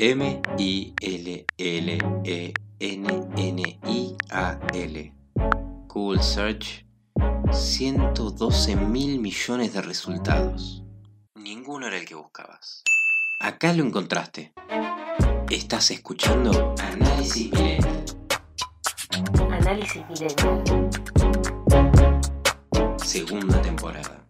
[0.00, 1.52] M-I-L-L-E-N-N-I-A-L.
[5.88, 6.86] Google Search,
[7.50, 10.84] 112 mil millones de resultados.
[11.34, 12.84] Ninguno era el que buscabas.
[13.40, 14.52] Acá lo encontraste.
[15.50, 18.04] Estás escuchando Análisis Millennial.
[19.50, 20.62] Análisis Millennial.
[23.04, 24.24] Segunda temporada.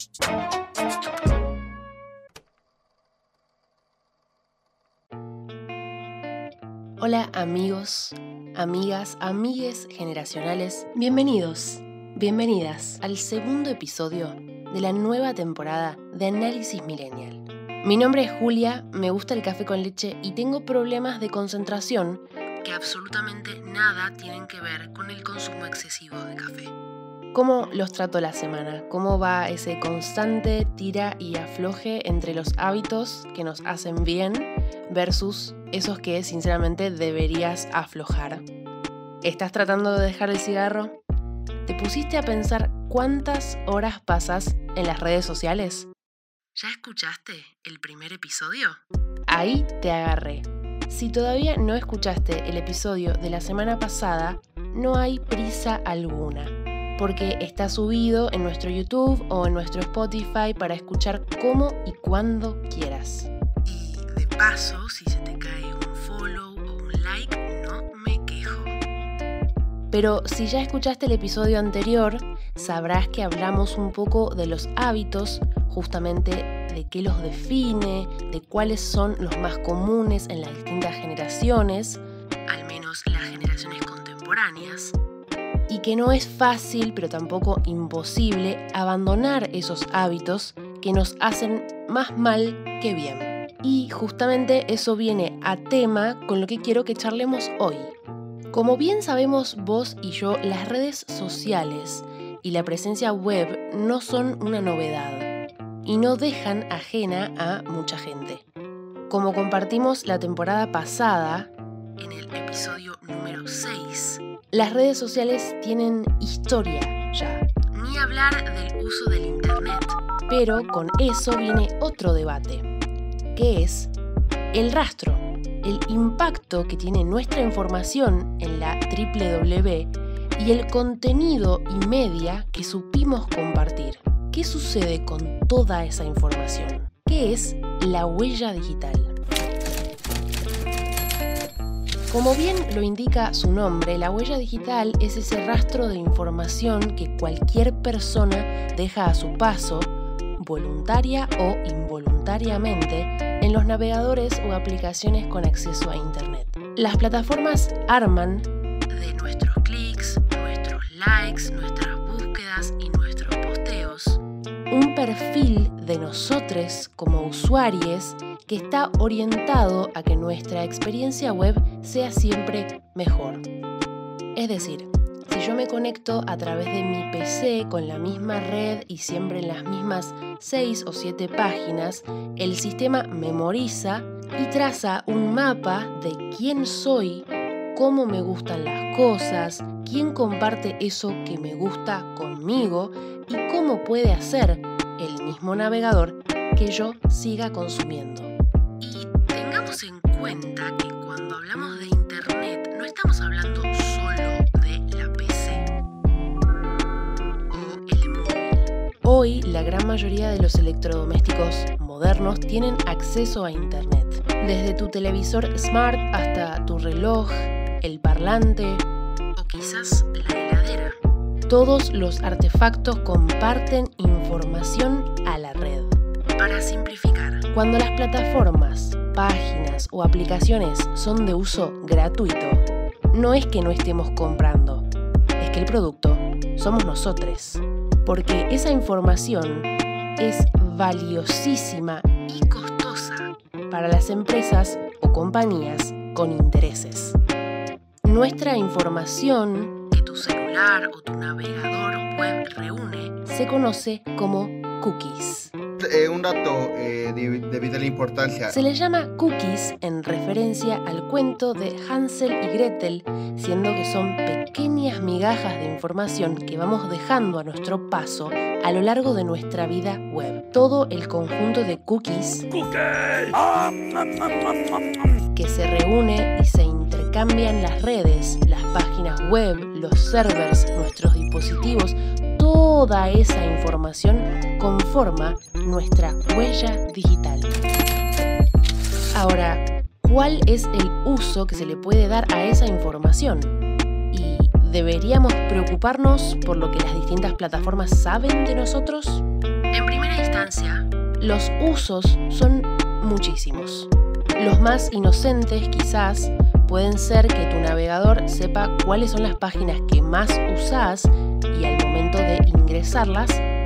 [7.09, 8.11] Hola amigos,
[8.55, 10.87] amigas, amigues generacionales.
[10.95, 11.79] Bienvenidos,
[12.17, 14.37] bienvenidas al segundo episodio
[14.75, 17.43] de la nueva temporada de Análisis Millennial.
[17.87, 22.21] Mi nombre es Julia, me gusta el café con leche y tengo problemas de concentración
[22.63, 26.65] que absolutamente nada tienen que ver con el consumo excesivo de café.
[27.33, 28.87] ¿Cómo los trato la semana?
[28.91, 34.35] ¿Cómo va ese constante tira y afloje entre los hábitos que nos hacen bien
[34.91, 38.43] versus esos que sinceramente deberías aflojar?
[39.23, 41.03] ¿Estás tratando de dejar el cigarro?
[41.67, 45.89] ¿Te pusiste a pensar cuántas horas pasas en las redes sociales?
[46.55, 48.71] ¿Ya escuchaste el primer episodio?
[49.27, 50.43] Ahí te agarré.
[50.89, 54.41] Si todavía no escuchaste el episodio de la semana pasada,
[54.75, 56.47] no hay prisa alguna
[56.99, 62.61] porque está subido en nuestro YouTube o en nuestro Spotify para escuchar como y cuando
[62.63, 63.31] quieras.
[64.39, 67.37] Paso, si se te cae un follow o un like,
[67.67, 68.63] no me quejo.
[69.91, 72.17] Pero si ya escuchaste el episodio anterior,
[72.55, 76.31] sabrás que hablamos un poco de los hábitos, justamente
[76.73, 81.99] de qué los define, de cuáles son los más comunes en las distintas generaciones,
[82.49, 84.93] al menos las generaciones contemporáneas
[85.69, 92.17] y que no es fácil, pero tampoco imposible, abandonar esos hábitos que nos hacen más
[92.17, 93.28] mal que bien.
[93.63, 97.77] Y justamente eso viene a tema con lo que quiero que charlemos hoy.
[98.53, 102.05] Como bien sabemos vos y yo, las redes sociales
[102.43, 105.49] y la presencia web no son una novedad
[105.85, 108.45] y no dejan ajena a mucha gente.
[109.09, 111.51] Como compartimos la temporada pasada,
[111.99, 116.81] en el episodio número 6, las redes sociales tienen historia
[117.13, 117.47] ya.
[117.73, 119.85] Ni hablar del uso del Internet.
[120.29, 122.78] Pero con eso viene otro debate,
[123.39, 123.89] que es
[124.53, 129.89] el rastro, el impacto que tiene nuestra información en la www
[130.45, 134.01] y el contenido y media que supimos compartir.
[134.33, 136.91] ¿Qué sucede con toda esa información?
[137.07, 137.55] ¿Qué es
[137.87, 139.15] la huella digital?
[142.11, 147.17] Como bien lo indica su nombre, la huella digital es ese rastro de información que
[147.17, 149.79] cualquier persona deja a su paso,
[150.41, 156.47] voluntaria o involuntariamente, en los navegadores o aplicaciones con acceso a Internet.
[156.77, 164.21] Las plataformas arman de nuestros clics, nuestros likes, nuestras búsquedas y nuestros posteos
[164.71, 168.15] un perfil de nosotros como usuarios
[168.47, 173.41] que está orientado a que nuestra experiencia web sea siempre mejor.
[174.37, 174.89] Es decir,
[175.39, 179.39] si yo me conecto a través de mi PC con la misma red y siempre
[179.41, 182.03] en las mismas 6 o 7 páginas,
[182.37, 184.03] el sistema memoriza
[184.41, 187.25] y traza un mapa de quién soy,
[187.77, 192.91] cómo me gustan las cosas, quién comparte eso que me gusta conmigo
[193.29, 194.61] y cómo puede hacer
[194.99, 196.25] el mismo navegador
[196.57, 198.23] que yo siga consumiendo.
[199.81, 203.68] En cuenta que cuando hablamos de Internet no estamos hablando
[209.11, 214.05] Hoy la gran mayoría de los electrodomésticos modernos tienen acceso a Internet.
[214.47, 217.31] Desde tu televisor smart hasta tu reloj,
[217.81, 218.67] el parlante
[219.41, 220.93] o quizás la heladera.
[221.49, 225.85] Todos los artefactos comparten información a la red.
[226.37, 232.47] Para simplificar, cuando las plataformas páginas o aplicaciones son de uso gratuito,
[233.15, 234.85] no es que no estemos comprando,
[235.43, 236.15] es que el producto
[236.59, 237.59] somos nosotros.
[238.09, 239.61] Porque esa información
[240.19, 240.43] es
[240.79, 243.37] valiosísima y costosa
[243.71, 247.13] para las empresas o compañías con intereses.
[248.05, 254.49] Nuestra información que tu celular o tu navegador web reúne se conoce como
[254.81, 255.51] cookies.
[255.93, 258.51] Eh, un dato eh, de, vital importancia.
[258.51, 263.05] Se le llama cookies en referencia al cuento de Hansel y Gretel,
[263.37, 268.31] siendo que son pequeñas migajas de información que vamos dejando a nuestro paso
[268.65, 270.51] a lo largo de nuestra vida web.
[270.53, 272.47] Todo el conjunto de cookies
[275.37, 281.95] que se reúne y se intercambian las redes, las páginas web, los servers, nuestros dispositivos,
[282.53, 284.23] toda esa información
[284.59, 287.41] conforma nuestra huella digital.
[289.15, 293.41] Ahora, ¿cuál es el uso que se le puede dar a esa información?
[294.15, 294.39] ¿Y
[294.73, 299.23] deberíamos preocuparnos por lo que las distintas plataformas saben de nosotros?
[299.43, 300.89] En primera instancia,
[301.21, 302.63] los usos son
[303.03, 303.91] muchísimos.
[304.41, 306.33] Los más inocentes quizás
[306.67, 311.03] pueden ser que tu navegador sepa cuáles son las páginas que más usás
[311.61, 311.78] y al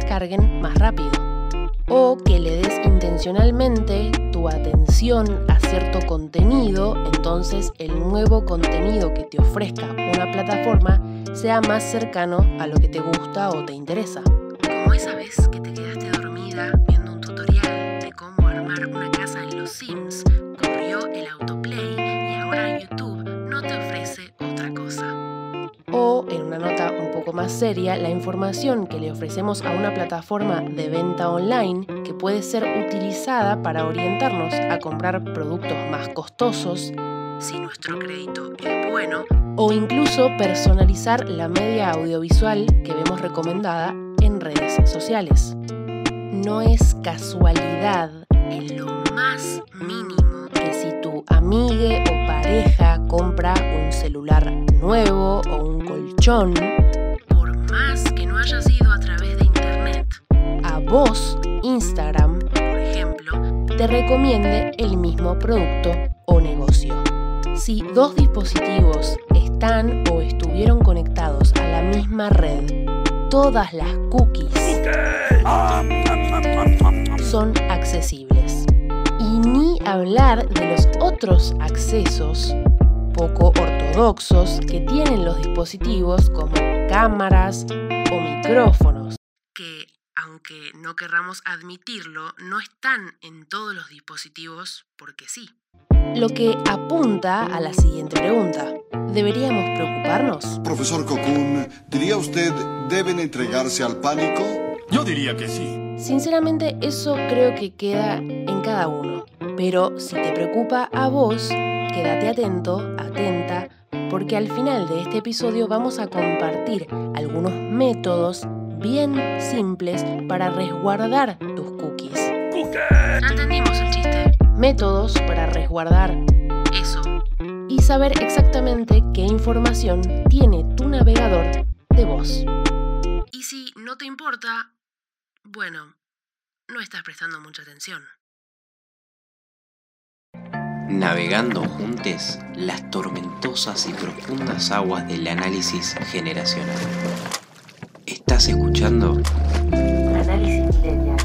[0.08, 1.10] carguen más rápido.
[1.88, 9.24] O que le des intencionalmente tu atención a cierto contenido, entonces el nuevo contenido que
[9.24, 11.02] te ofrezca una plataforma
[11.34, 14.22] sea más cercano a lo que te gusta o te interesa.
[14.66, 16.31] Como esa vez que te quedaste dormida
[27.62, 32.64] seria, la información que le ofrecemos a una plataforma de venta online que puede ser
[32.64, 36.92] utilizada para orientarnos a comprar productos más costosos
[37.38, 39.22] si nuestro crédito es bueno,
[39.56, 45.54] o incluso personalizar la media audiovisual que vemos recomendada en redes sociales.
[46.32, 48.10] No es casualidad
[48.50, 53.54] en lo más mínimo que si tu amigue o pareja compra
[53.84, 54.50] un celular
[54.80, 56.54] nuevo o un colchón,
[60.92, 65.90] vos, Instagram, por ejemplo, te recomiende el mismo producto
[66.26, 67.02] o negocio.
[67.54, 72.90] Si dos dispositivos están o estuvieron conectados a la misma red,
[73.30, 74.52] todas las cookies
[77.22, 78.66] son accesibles.
[79.18, 82.54] Y ni hablar de los otros accesos
[83.14, 86.52] poco ortodoxos que tienen los dispositivos como
[86.90, 89.16] cámaras o micrófonos,
[90.16, 95.50] aunque no querramos admitirlo, no están en todos los dispositivos porque sí.
[96.14, 98.74] Lo que apunta a la siguiente pregunta.
[99.12, 100.60] ¿Deberíamos preocuparnos?
[100.62, 102.52] Profesor Cocoon, ¿diría usted
[102.88, 104.42] deben entregarse al pánico?
[104.90, 105.78] Yo diría que sí.
[105.96, 109.24] Sinceramente, eso creo que queda en cada uno.
[109.56, 113.68] Pero si te preocupa a vos, quédate atento, atenta,
[114.10, 118.46] porque al final de este episodio vamos a compartir algunos métodos
[118.82, 122.18] bien simples para resguardar tus cookies.
[123.30, 124.32] Entendimos el chiste.
[124.56, 126.16] Métodos para resguardar
[126.74, 127.00] eso.
[127.68, 132.44] Y saber exactamente qué información tiene tu navegador de vos.
[133.30, 134.74] Y si no te importa,
[135.44, 135.96] bueno,
[136.68, 138.02] no estás prestando mucha atención.
[140.88, 146.76] Navegando juntos las tormentosas y profundas aguas del análisis generacional.
[148.06, 149.20] Estás escuchando
[149.72, 151.16] Análisis Millennial.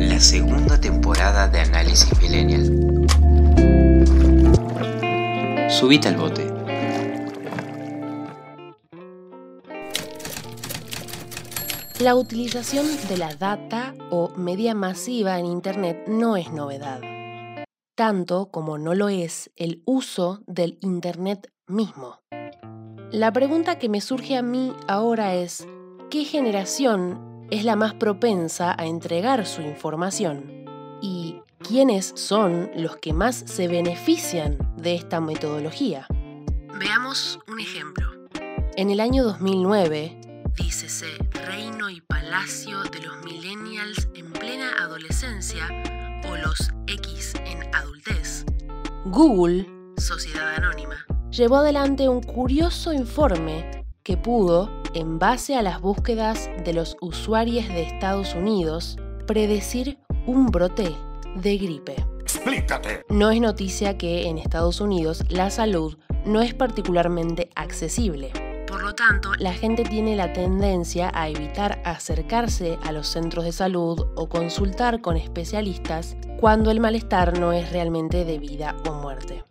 [0.00, 2.66] la segunda temporada de Análisis Millennial.
[5.70, 6.46] Subite al bote.
[12.00, 17.00] La utilización de la data o media masiva en Internet no es novedad,
[17.94, 22.18] tanto como no lo es el uso del Internet mismo.
[23.12, 25.66] La pregunta que me surge a mí ahora es,
[26.10, 30.64] ¿qué generación es la más propensa a entregar su información?
[31.02, 36.06] ¿Y quiénes son los que más se benefician de esta metodología?
[36.78, 38.06] Veamos un ejemplo.
[38.76, 40.18] En el año 2009,
[40.56, 41.08] dícese
[41.46, 45.68] reino y palacio de los millennials en plena adolescencia
[46.30, 48.46] o los X en adultez,
[49.04, 56.50] Google, Sociedad Anónima, llevó adelante un curioso informe que pudo, en base a las búsquedas
[56.64, 58.96] de los usuarios de Estados Unidos,
[59.26, 60.94] predecir un brote
[61.36, 61.96] de gripe.
[62.20, 63.04] Explícate.
[63.08, 65.96] No es noticia que en Estados Unidos la salud
[66.26, 68.32] no es particularmente accesible.
[68.66, 73.52] Por lo tanto, la gente tiene la tendencia a evitar acercarse a los centros de
[73.52, 79.44] salud o consultar con especialistas cuando el malestar no es realmente de vida o muerte.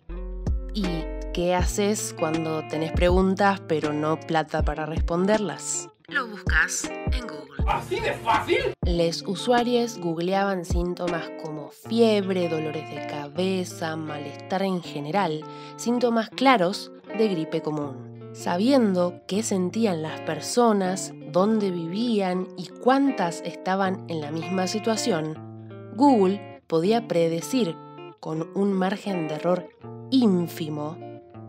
[0.74, 0.86] ¿Y
[1.34, 5.90] qué haces cuando tenés preguntas pero no plata para responderlas?
[6.08, 7.64] Lo buscas en Google.
[7.68, 8.74] ¿Así de fácil?
[8.86, 15.42] Les usuarios googleaban síntomas como fiebre, dolores de cabeza, malestar en general,
[15.78, 18.32] síntomas claros de gripe común.
[18.34, 26.62] Sabiendo qué sentían las personas, dónde vivían y cuántas estaban en la misma situación, Google
[26.68, 27.76] podía predecir
[28.20, 29.70] con un margen de error
[30.12, 30.98] ínfimo,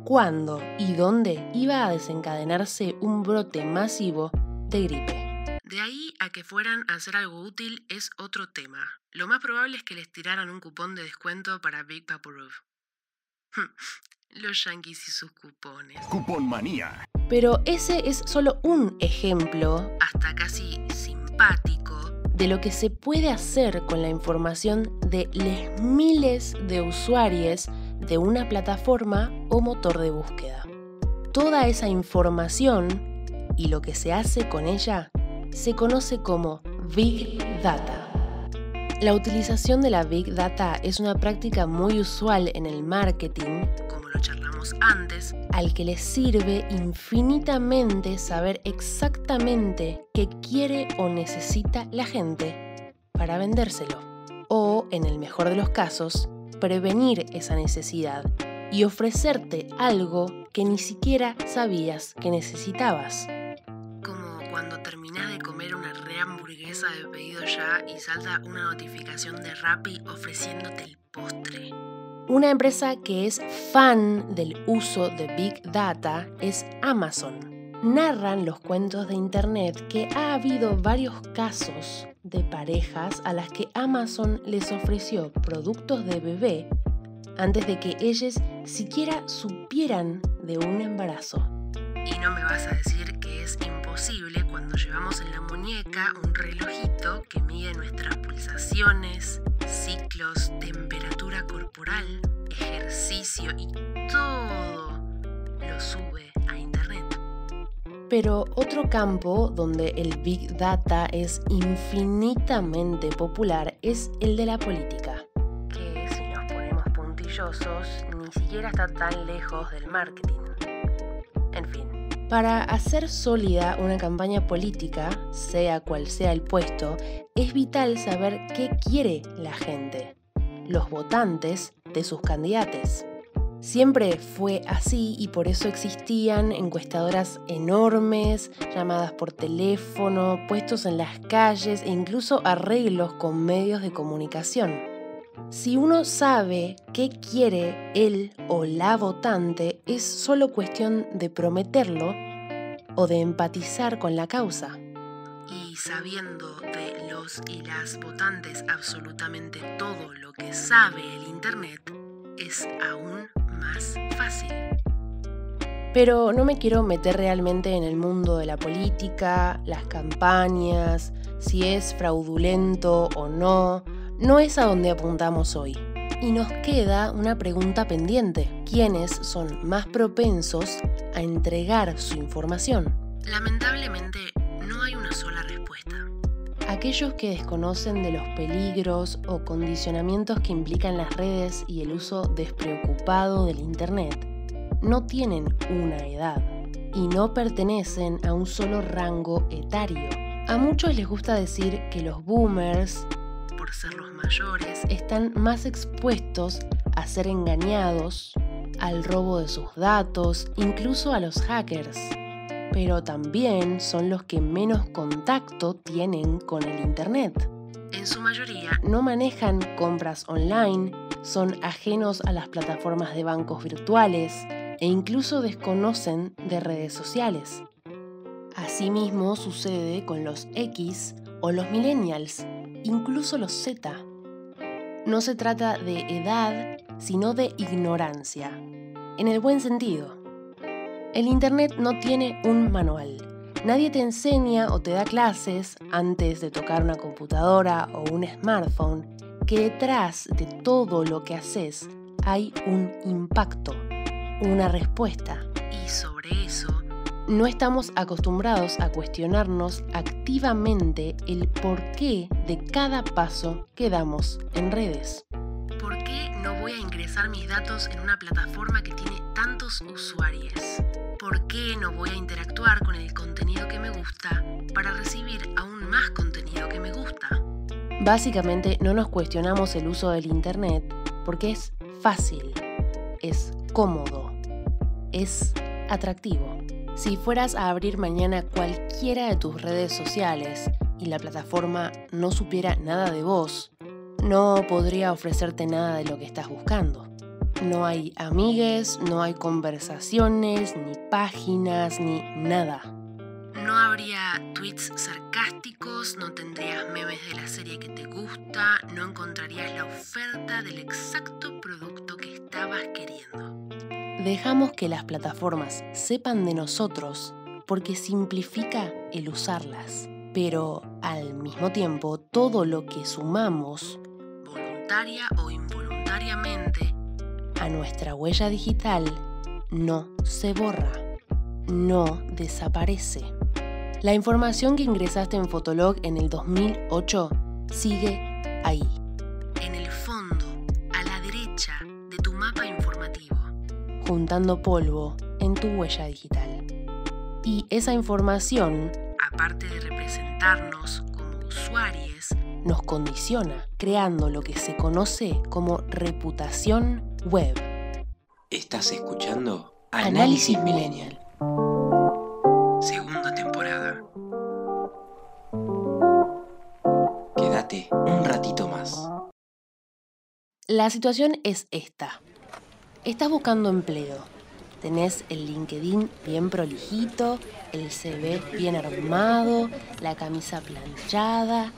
[0.04, 4.30] cuándo y dónde iba a desencadenarse un brote masivo
[4.68, 5.58] de gripe.
[5.64, 9.00] De ahí a que fueran a hacer algo útil es otro tema.
[9.10, 12.52] Lo más probable es que les tiraran un cupón de descuento para Big Vaporub.
[14.30, 15.98] Los yankees y sus cupones.
[16.06, 17.04] Cupón manía.
[17.28, 21.94] Pero ese es solo un ejemplo, hasta casi simpático,
[22.34, 27.68] de lo que se puede hacer con la información de los miles de usuarios
[28.06, 30.64] de una plataforma o motor de búsqueda.
[31.32, 33.24] Toda esa información
[33.56, 35.10] y lo que se hace con ella
[35.50, 36.62] se conoce como
[36.94, 38.08] Big Data.
[39.00, 44.08] La utilización de la Big Data es una práctica muy usual en el marketing, como
[44.08, 52.04] lo charlamos antes, al que le sirve infinitamente saber exactamente qué quiere o necesita la
[52.04, 53.98] gente para vendérselo.
[54.48, 56.28] O, en el mejor de los casos,
[56.62, 58.24] prevenir esa necesidad
[58.70, 63.26] y ofrecerte algo que ni siquiera sabías que necesitabas.
[64.04, 69.42] Como cuando terminás de comer una re hamburguesa de pedido ya y salta una notificación
[69.42, 71.72] de Rappi ofreciéndote el postre.
[72.28, 73.42] Una empresa que es
[73.72, 77.51] fan del uso de Big Data es Amazon.
[77.82, 83.70] Narran los cuentos de Internet que ha habido varios casos de parejas a las que
[83.74, 86.68] Amazon les ofreció productos de bebé
[87.38, 91.38] antes de que ellas siquiera supieran de un embarazo.
[92.06, 96.32] Y no me vas a decir que es imposible cuando llevamos en la muñeca un
[96.36, 103.66] relojito que mide nuestras pulsaciones, ciclos, temperatura corporal, ejercicio y
[104.06, 105.00] todo
[105.58, 106.31] lo sube.
[108.12, 115.24] Pero otro campo donde el Big Data es infinitamente popular es el de la política,
[115.70, 120.42] que si nos ponemos puntillosos ni siquiera está tan lejos del marketing.
[121.52, 121.88] En fin,
[122.28, 126.98] para hacer sólida una campaña política, sea cual sea el puesto,
[127.34, 130.18] es vital saber qué quiere la gente,
[130.68, 133.06] los votantes de sus candidatos.
[133.62, 141.20] Siempre fue así y por eso existían encuestadoras enormes, llamadas por teléfono, puestos en las
[141.20, 144.80] calles e incluso arreglos con medios de comunicación.
[145.50, 152.16] Si uno sabe qué quiere él o la votante, es solo cuestión de prometerlo
[152.96, 154.76] o de empatizar con la causa.
[155.48, 161.92] Y sabiendo de los y las votantes absolutamente todo lo que sabe el Internet,
[162.36, 163.28] es aún
[163.62, 164.48] más fácil.
[165.94, 171.66] Pero no me quiero meter realmente en el mundo de la política, las campañas, si
[171.66, 173.84] es fraudulento o no.
[174.18, 175.76] No es a donde apuntamos hoy.
[176.22, 178.48] Y nos queda una pregunta pendiente.
[178.64, 180.78] ¿Quiénes son más propensos
[181.14, 182.94] a entregar su información?
[183.26, 184.18] Lamentablemente,
[184.66, 185.96] no hay una sola respuesta.
[186.68, 192.22] Aquellos que desconocen de los peligros o condicionamientos que implican las redes y el uso
[192.22, 194.26] despreocupado del Internet
[194.80, 196.42] no tienen una edad
[196.94, 200.08] y no pertenecen a un solo rango etario.
[200.48, 203.06] A muchos les gusta decir que los boomers,
[203.56, 206.60] por ser los mayores, están más expuestos
[206.96, 208.34] a ser engañados,
[208.80, 211.98] al robo de sus datos, incluso a los hackers
[212.72, 217.48] pero también son los que menos contacto tienen con el Internet.
[217.92, 224.32] En su mayoría no manejan compras online, son ajenos a las plataformas de bancos virtuales
[224.80, 227.62] e incluso desconocen de redes sociales.
[228.56, 232.46] Asimismo sucede con los X o los millennials,
[232.84, 233.92] incluso los Z.
[235.06, 238.50] No se trata de edad, sino de ignorancia,
[239.18, 240.21] en el buen sentido.
[241.14, 243.18] El Internet no tiene un manual.
[243.66, 249.06] Nadie te enseña o te da clases antes de tocar una computadora o un smartphone
[249.46, 251.86] que detrás de todo lo que haces
[252.24, 253.72] hay un impacto,
[254.40, 255.44] una respuesta.
[255.84, 256.82] Y sobre eso,
[257.28, 265.26] no estamos acostumbrados a cuestionarnos activamente el porqué de cada paso que damos en redes.
[265.78, 270.82] ¿Por qué no voy a ingresar mis datos en una plataforma que tiene tantos usuarios?
[271.22, 275.88] ¿Por qué no voy a interactuar con el contenido que me gusta para recibir aún
[275.88, 277.40] más contenido que me gusta?
[278.00, 280.82] Básicamente no nos cuestionamos el uso del Internet
[281.24, 282.52] porque es fácil,
[283.20, 284.32] es cómodo,
[285.12, 285.54] es
[285.88, 286.58] atractivo.
[286.96, 292.74] Si fueras a abrir mañana cualquiera de tus redes sociales y la plataforma no supiera
[292.74, 293.70] nada de vos,
[294.24, 297.11] no podría ofrecerte nada de lo que estás buscando.
[297.62, 302.82] No hay amigues, no hay conversaciones, ni páginas, ni nada.
[303.54, 309.72] No habría tweets sarcásticos, no tendrías memes de la serie que te gusta, no encontrarías
[309.74, 313.68] la oferta del exacto producto que estabas queriendo.
[314.24, 317.32] Dejamos que las plataformas sepan de nosotros
[317.66, 320.08] porque simplifica el usarlas.
[320.34, 324.00] Pero al mismo tiempo, todo lo que sumamos,
[324.46, 326.94] voluntaria o involuntariamente,
[327.62, 329.04] a nuestra huella digital
[329.70, 330.90] no se borra,
[331.68, 333.20] no desaparece.
[334.02, 337.30] La información que ingresaste en Fotolog en el 2008
[337.70, 338.18] sigue
[338.64, 338.82] ahí,
[339.60, 340.44] en el fondo,
[340.92, 341.74] a la derecha
[342.10, 343.36] de tu mapa informativo,
[344.08, 346.66] juntando polvo en tu huella digital.
[347.44, 348.90] Y esa información,
[349.32, 352.11] aparte de representarnos como usuarios,
[352.64, 357.54] nos condiciona, creando lo que se conoce como reputación web.
[358.50, 359.74] ¿Estás escuchando?
[359.90, 361.18] Análisis Millennial.
[362.80, 364.02] Segunda temporada.
[367.36, 369.08] Quédate un ratito más.
[370.66, 372.20] La situación es esta.
[373.04, 374.18] Estás buscando empleo.
[374.80, 377.38] Tenés el LinkedIn bien prolijito,
[377.72, 379.68] el CV bien armado,
[380.00, 381.72] la camisa planchada.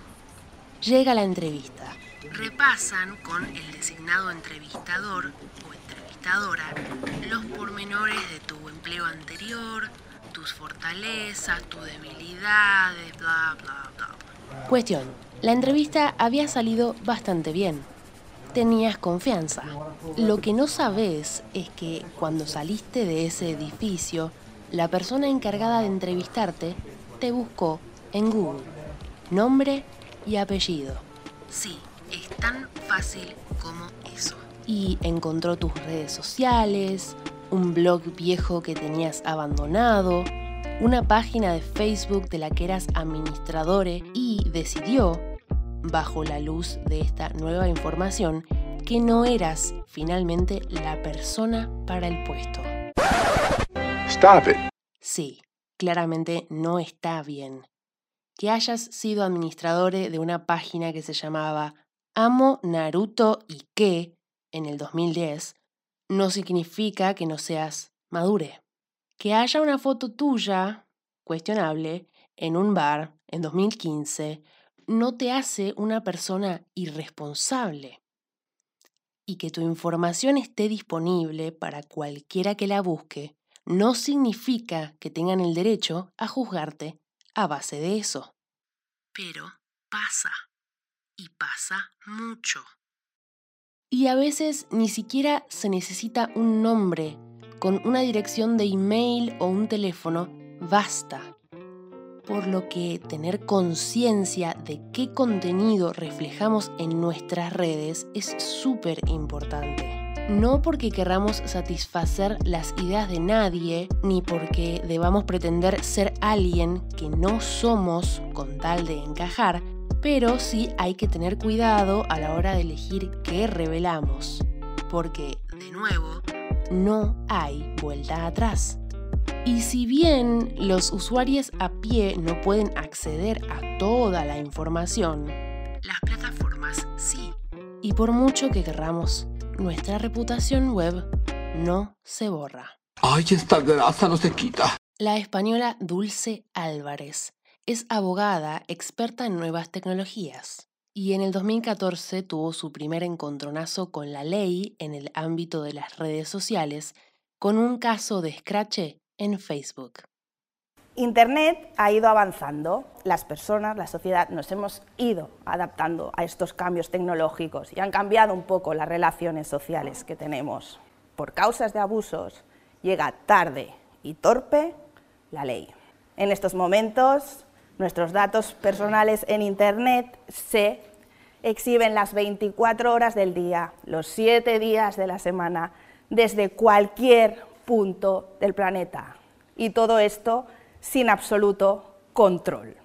[0.84, 1.96] Llega la entrevista.
[2.32, 5.32] Repasan con el designado entrevistador
[5.66, 6.74] o entrevistadora
[7.30, 9.88] los pormenores de tu empleo anterior,
[10.32, 14.68] tus fortalezas, tus debilidades, bla, bla, bla.
[14.68, 15.04] Cuestión.
[15.40, 17.80] La entrevista había salido bastante bien.
[18.52, 19.62] Tenías confianza.
[20.18, 24.32] Lo que no sabes es que cuando saliste de ese edificio,
[24.70, 26.74] la persona encargada de entrevistarte
[27.20, 27.80] te buscó
[28.12, 28.62] en Google.
[29.30, 29.84] Nombre
[30.26, 30.95] y apellido.
[31.49, 31.78] Sí,
[32.11, 34.37] es tan fácil como eso.
[34.66, 37.16] Y encontró tus redes sociales,
[37.50, 40.25] un blog viejo que tenías abandonado,
[40.80, 45.21] una página de Facebook de la que eras administradore y decidió,
[45.82, 48.45] bajo la luz de esta nueva información,
[48.84, 52.60] que no eras finalmente la persona para el puesto.
[54.08, 54.56] Stop it.
[55.00, 55.41] Sí,
[55.76, 57.63] claramente no está bien.
[58.36, 61.75] Que hayas sido administradore de una página que se llamaba
[62.14, 64.16] Amo Naruto y que
[64.52, 65.56] en el 2010
[66.08, 68.62] no significa que no seas madure.
[69.18, 70.86] Que haya una foto tuya,
[71.25, 74.42] cuestionable, en un bar en 2015,
[74.86, 78.02] no te hace una persona irresponsable.
[79.26, 85.40] Y que tu información esté disponible para cualquiera que la busque, no significa que tengan
[85.40, 86.99] el derecho a juzgarte
[87.34, 88.34] a base de eso.
[89.12, 89.52] Pero
[89.88, 90.30] pasa.
[91.16, 92.64] Y pasa mucho.
[93.88, 97.16] Y a veces ni siquiera se necesita un nombre.
[97.60, 100.28] Con una dirección de email o un teléfono
[100.60, 101.36] basta.
[102.26, 110.03] Por lo que tener conciencia de qué contenido reflejamos en nuestras redes es súper importante.
[110.28, 117.10] No porque querramos satisfacer las ideas de nadie, ni porque debamos pretender ser alguien que
[117.10, 119.63] no somos con tal de encajar,
[120.00, 124.43] pero sí hay que tener cuidado a la hora de elegir qué revelamos,
[124.91, 126.23] porque, de nuevo,
[126.71, 128.78] no hay vuelta atrás.
[129.45, 135.26] Y si bien los usuarios a pie no pueden acceder a toda la información,
[135.82, 137.30] las plataformas sí.
[137.82, 141.04] Y por mucho que querramos, nuestra reputación web
[141.56, 142.78] no se borra.
[143.02, 144.76] Ay, esta grasa no se quita.
[144.99, 147.34] La española Dulce Álvarez
[147.67, 154.12] es abogada experta en nuevas tecnologías y en el 2014 tuvo su primer encontronazo con
[154.12, 156.95] la ley en el ámbito de las redes sociales
[157.38, 160.02] con un caso de escrache en Facebook.
[160.97, 166.91] Internet ha ido avanzando, las personas, la sociedad, nos hemos ido adaptando a estos cambios
[166.91, 170.78] tecnológicos y han cambiado un poco las relaciones sociales que tenemos.
[171.17, 172.45] Por causas de abusos
[172.83, 173.71] llega tarde
[174.04, 174.73] y torpe
[175.33, 175.69] la ley.
[176.17, 177.45] En estos momentos,
[177.76, 180.80] nuestros datos personales en Internet se
[181.43, 185.73] exhiben las 24 horas del día, los 7 días de la semana,
[186.09, 189.17] desde cualquier punto del planeta.
[189.57, 190.47] Y todo esto
[190.84, 192.76] sin absoluto control.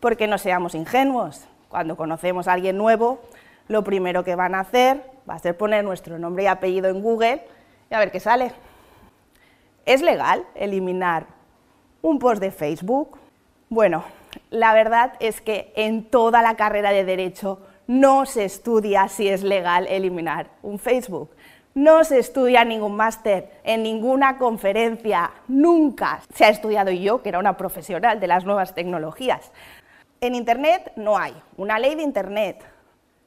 [0.00, 3.20] Porque no seamos ingenuos, cuando conocemos a alguien nuevo,
[3.68, 7.00] lo primero que van a hacer va a ser poner nuestro nombre y apellido en
[7.00, 7.42] Google
[7.90, 8.52] y a ver qué sale.
[9.86, 11.26] ¿Es legal eliminar
[12.02, 13.18] un post de Facebook?
[13.70, 14.04] Bueno,
[14.50, 19.42] la verdad es que en toda la carrera de derecho No se estudia si es
[19.42, 21.30] legal eliminar un Facebook.
[21.74, 27.38] No se estudia ningún máster, en ninguna conferencia, nunca se ha estudiado yo, que era
[27.38, 29.52] una profesional de las nuevas tecnologías.
[30.20, 32.62] En Internet no hay una ley de Internet,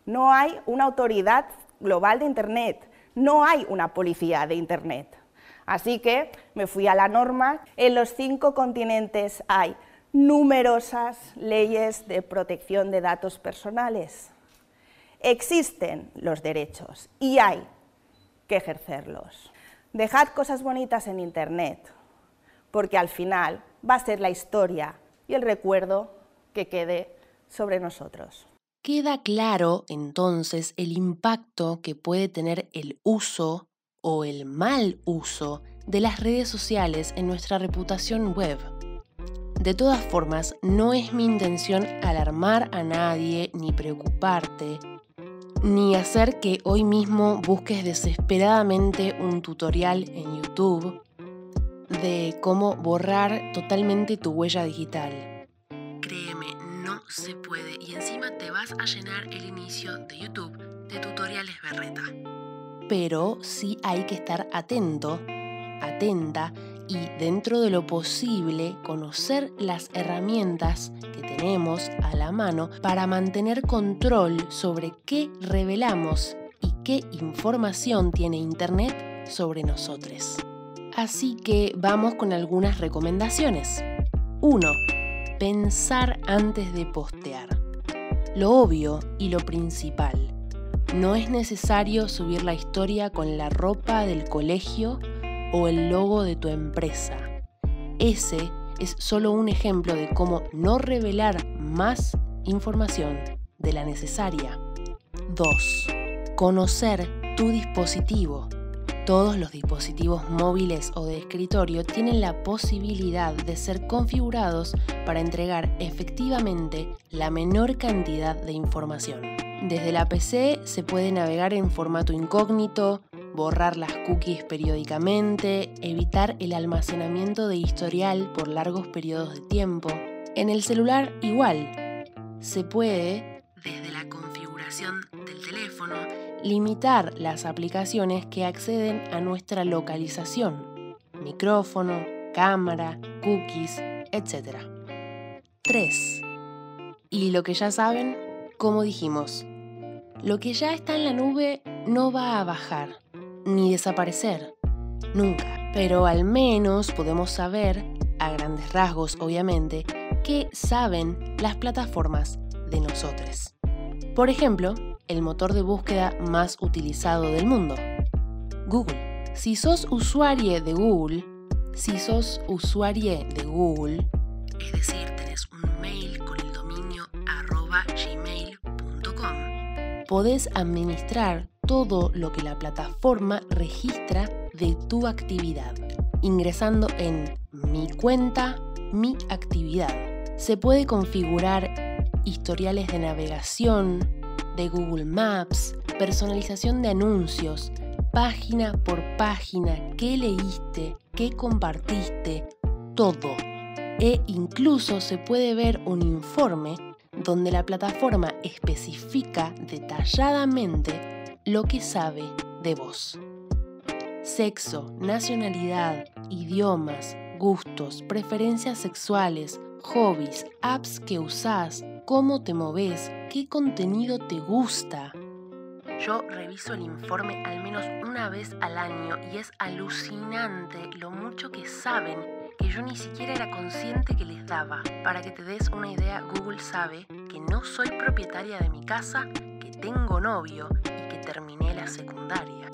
[0.05, 1.45] no hay una autoridad
[1.79, 5.17] global de Internet, no hay una policía de Internet.
[5.65, 7.61] Así que me fui a la norma.
[7.75, 9.75] En los cinco continentes hay
[10.13, 14.29] numerosas leyes de protección de datos personales.
[15.19, 17.67] Existen los derechos y hay
[18.47, 19.51] que ejercerlos.
[19.93, 21.93] Dejad cosas bonitas en Internet,
[22.71, 26.11] porque al final va a ser la historia y el recuerdo
[26.53, 27.15] que quede
[27.47, 28.47] sobre nosotros.
[28.81, 33.67] Queda claro entonces el impacto que puede tener el uso
[34.01, 38.59] o el mal uso de las redes sociales en nuestra reputación web.
[39.59, 44.77] De todas formas, no es mi intención alarmar a nadie ni preocuparte
[45.63, 51.01] ni hacer que hoy mismo busques desesperadamente un tutorial en YouTube
[51.89, 55.47] de cómo borrar totalmente tu huella digital.
[56.01, 56.47] Créeme,
[56.83, 61.55] no se puede y encima te vas a llenar el inicio de YouTube de tutoriales
[61.63, 62.03] berreta.
[62.87, 65.19] Pero sí hay que estar atento,
[65.81, 66.53] atenta
[66.87, 73.61] y dentro de lo posible conocer las herramientas que tenemos a la mano para mantener
[73.61, 80.37] control sobre qué revelamos y qué información tiene Internet sobre nosotros.
[80.95, 83.83] Así que vamos con algunas recomendaciones.
[84.41, 84.69] 1.
[85.39, 87.59] Pensar antes de postear.
[88.35, 90.33] Lo obvio y lo principal.
[90.93, 94.99] No es necesario subir la historia con la ropa del colegio
[95.51, 97.17] o el logo de tu empresa.
[97.99, 103.19] Ese es solo un ejemplo de cómo no revelar más información
[103.57, 104.59] de la necesaria.
[105.35, 105.87] 2.
[106.35, 108.49] Conocer tu dispositivo.
[109.05, 115.75] Todos los dispositivos móviles o de escritorio tienen la posibilidad de ser configurados para entregar
[115.79, 119.21] efectivamente la menor cantidad de información.
[119.69, 123.01] Desde la PC se puede navegar en formato incógnito,
[123.35, 129.89] borrar las cookies periódicamente, evitar el almacenamiento de historial por largos periodos de tiempo.
[130.35, 132.05] En el celular igual,
[132.39, 135.95] se puede, desde la configuración del teléfono,
[136.43, 143.79] limitar las aplicaciones que acceden a nuestra localización, micrófono, cámara, cookies,
[144.11, 144.57] etc.
[145.61, 146.21] 3.
[147.09, 148.17] Y lo que ya saben,
[148.57, 149.45] como dijimos,
[150.21, 152.99] lo que ya está en la nube no va a bajar
[153.45, 154.55] ni desaparecer,
[155.13, 155.71] nunca.
[155.73, 157.83] Pero al menos podemos saber,
[158.19, 159.85] a grandes rasgos obviamente,
[160.23, 163.53] qué saben las plataformas de nosotros.
[164.15, 164.73] Por ejemplo,
[165.07, 167.75] el motor de búsqueda más utilizado del mundo,
[168.67, 169.25] Google.
[169.35, 171.25] Si sos usuario de Google,
[171.75, 174.07] si sos usuario de Google,
[174.59, 179.35] es decir, tenés un mail con el dominio arroba gmail.com,
[180.07, 185.73] podés administrar todo lo que la plataforma registra de tu actividad,
[186.21, 188.55] ingresando en Mi cuenta,
[188.93, 189.93] Mi actividad.
[190.37, 193.99] Se puede configurar historiales de navegación,
[194.55, 197.71] de Google Maps, personalización de anuncios,
[198.13, 202.47] página por página, qué leíste, qué compartiste,
[202.95, 203.31] todo.
[203.99, 206.75] E incluso se puede ver un informe
[207.23, 211.14] donde la plataforma especifica detalladamente
[211.45, 212.23] lo que sabe
[212.63, 213.19] de vos.
[214.23, 224.17] Sexo, nacionalidad, idiomas, gustos, preferencias sexuales, hobbies, apps que usás, cómo te moves, qué contenido
[224.17, 225.13] te gusta.
[225.99, 231.51] Yo reviso el informe al menos una vez al año y es alucinante lo mucho
[231.51, 232.17] que saben
[232.57, 234.81] que yo ni siquiera era consciente que les daba.
[235.03, 239.27] Para que te des una idea, Google sabe que no soy propietaria de mi casa,
[239.59, 240.69] que tengo novio
[241.85, 242.71] la secundaria.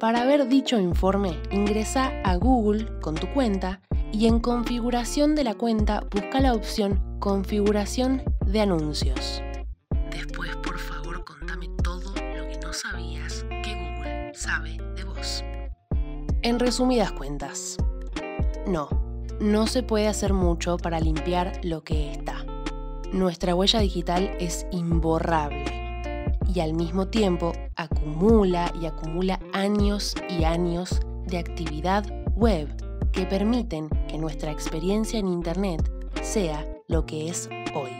[0.00, 3.80] Para ver dicho informe, ingresa a Google con tu cuenta
[4.12, 9.42] y en configuración de la cuenta busca la opción Configuración de anuncios.
[10.10, 15.42] Después, por favor, contame todo lo que no sabías que Google sabe de vos.
[16.42, 17.78] En resumidas cuentas,
[18.66, 18.88] no,
[19.40, 22.44] no se puede hacer mucho para limpiar lo que está.
[23.12, 25.75] Nuestra huella digital es imborrable
[26.54, 32.04] y al mismo tiempo acumula y acumula años y años de actividad
[32.34, 32.68] web
[33.12, 35.90] que permiten que nuestra experiencia en Internet
[36.22, 37.90] sea lo que es hoy.